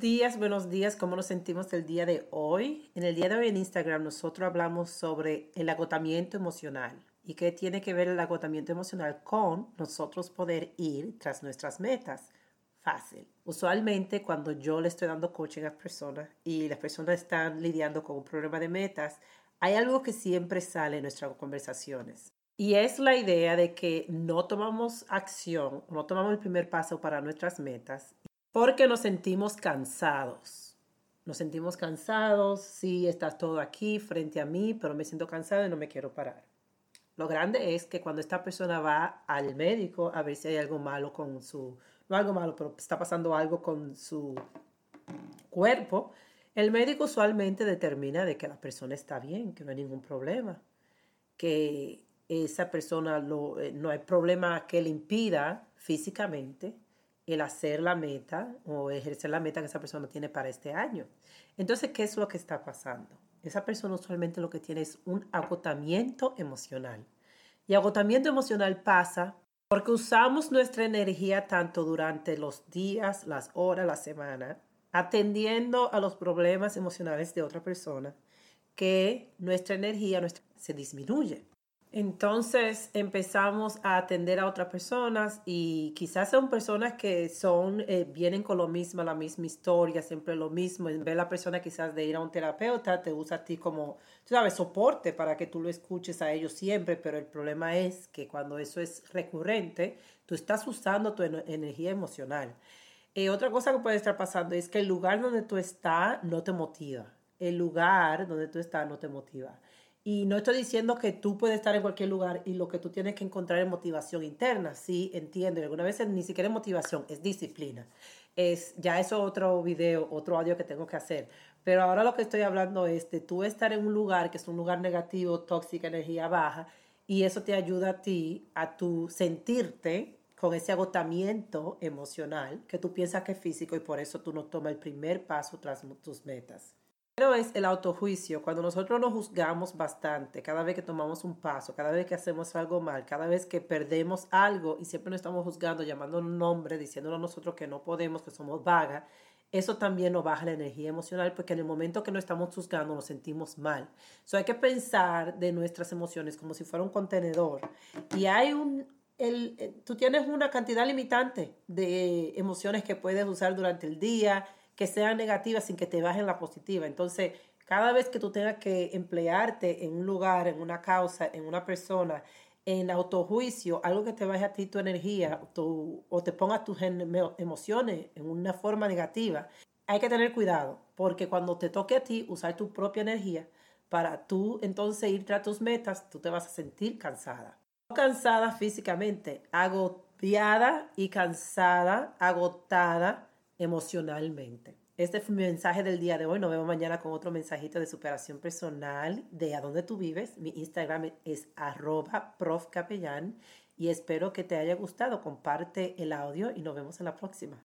[0.00, 2.90] días, buenos días, ¿cómo nos sentimos el día de hoy?
[2.94, 7.52] En el día de hoy en Instagram nosotros hablamos sobre el agotamiento emocional y qué
[7.52, 12.30] tiene que ver el agotamiento emocional con nosotros poder ir tras nuestras metas.
[12.80, 13.28] Fácil.
[13.44, 18.16] Usualmente cuando yo le estoy dando coaching a personas y las personas están lidiando con
[18.16, 19.20] un problema de metas,
[19.60, 22.32] hay algo que siempre sale en nuestras conversaciones.
[22.56, 27.20] Y es la idea de que no tomamos acción, no tomamos el primer paso para
[27.20, 28.16] nuestras metas
[28.52, 30.76] porque nos sentimos cansados.
[31.24, 35.68] Nos sentimos cansados, sí, está todo aquí frente a mí, pero me siento cansado y
[35.68, 36.44] no me quiero parar.
[37.16, 40.78] Lo grande es que cuando esta persona va al médico a ver si hay algo
[40.78, 41.76] malo con su,
[42.08, 44.34] no algo malo, pero está pasando algo con su
[45.50, 46.12] cuerpo,
[46.54, 50.60] el médico usualmente determina de que la persona está bien, que no hay ningún problema,
[51.36, 56.74] que esa persona eh, no hay problema que le impida físicamente
[57.32, 61.06] el hacer la meta o ejercer la meta que esa persona tiene para este año.
[61.56, 63.18] Entonces, ¿qué es lo que está pasando?
[63.42, 67.04] Esa persona usualmente lo que tiene es un agotamiento emocional.
[67.66, 69.36] Y agotamiento emocional pasa
[69.68, 74.60] porque usamos nuestra energía tanto durante los días, las horas, la semana,
[74.92, 78.14] atendiendo a los problemas emocionales de otra persona,
[78.74, 80.26] que nuestra energía
[80.56, 81.46] se disminuye.
[81.92, 88.44] Entonces empezamos a atender a otras personas y quizás son personas que son, eh, vienen
[88.44, 90.88] con lo mismo, la misma historia, siempre lo mismo.
[90.88, 93.56] En vez de la persona quizás de ir a un terapeuta, te usa a ti
[93.56, 97.76] como, tú sabes, soporte para que tú lo escuches a ellos siempre, pero el problema
[97.76, 102.54] es que cuando eso es recurrente, tú estás usando tu energía emocional.
[103.16, 106.44] Eh, otra cosa que puede estar pasando es que el lugar donde tú estás no
[106.44, 107.06] te motiva.
[107.40, 109.58] El lugar donde tú estás no te motiva.
[110.02, 112.88] Y no estoy diciendo que tú puedes estar en cualquier lugar y lo que tú
[112.88, 114.74] tienes que encontrar es motivación interna.
[114.74, 115.60] Sí, entiendo.
[115.60, 117.86] Y algunas veces ni siquiera es motivación, es disciplina.
[118.34, 121.28] Es, ya eso otro video, otro audio que tengo que hacer.
[121.64, 124.48] Pero ahora lo que estoy hablando es de tú estar en un lugar que es
[124.48, 126.68] un lugar negativo, tóxica, energía baja,
[127.06, 132.94] y eso te ayuda a ti a tu sentirte con ese agotamiento emocional que tú
[132.94, 136.24] piensas que es físico y por eso tú no tomas el primer paso tras tus
[136.24, 136.74] metas.
[137.20, 141.74] Pero es el autojuicio, cuando nosotros nos juzgamos bastante, cada vez que tomamos un paso,
[141.74, 145.44] cada vez que hacemos algo mal, cada vez que perdemos algo y siempre nos estamos
[145.44, 149.04] juzgando, llamando un nombre, diciéndonos a nosotros que no podemos, que somos vagas,
[149.52, 152.94] eso también nos baja la energía emocional porque en el momento que nos estamos juzgando
[152.94, 153.90] nos sentimos mal.
[154.24, 157.60] So hay que pensar de nuestras emociones como si fuera un contenedor
[158.16, 158.86] y hay un,
[159.18, 164.46] el, eh, tú tienes una cantidad limitante de emociones que puedes usar durante el día
[164.80, 166.86] que sean negativas sin que te bajen la positiva.
[166.86, 167.34] Entonces,
[167.66, 171.66] cada vez que tú tengas que emplearte en un lugar, en una causa, en una
[171.66, 172.22] persona,
[172.64, 178.06] en autojuicio, algo que te baje a ti tu energía o te ponga tus emociones
[178.14, 179.48] en una forma negativa,
[179.86, 183.46] hay que tener cuidado, porque cuando te toque a ti usar tu propia energía
[183.90, 187.58] para tú entonces ir tras tus metas, tú te vas a sentir cansada.
[187.90, 193.29] No cansada físicamente, agobiada y cansada, agotada
[193.60, 194.76] emocionalmente.
[194.96, 196.38] Este fue mi mensaje del día de hoy.
[196.40, 200.36] Nos vemos mañana con otro mensajito de superación personal de a dónde tú vives.
[200.38, 203.38] Mi Instagram es arroba profcapellán
[203.76, 205.22] y espero que te haya gustado.
[205.22, 207.58] Comparte el audio y nos vemos en la próxima.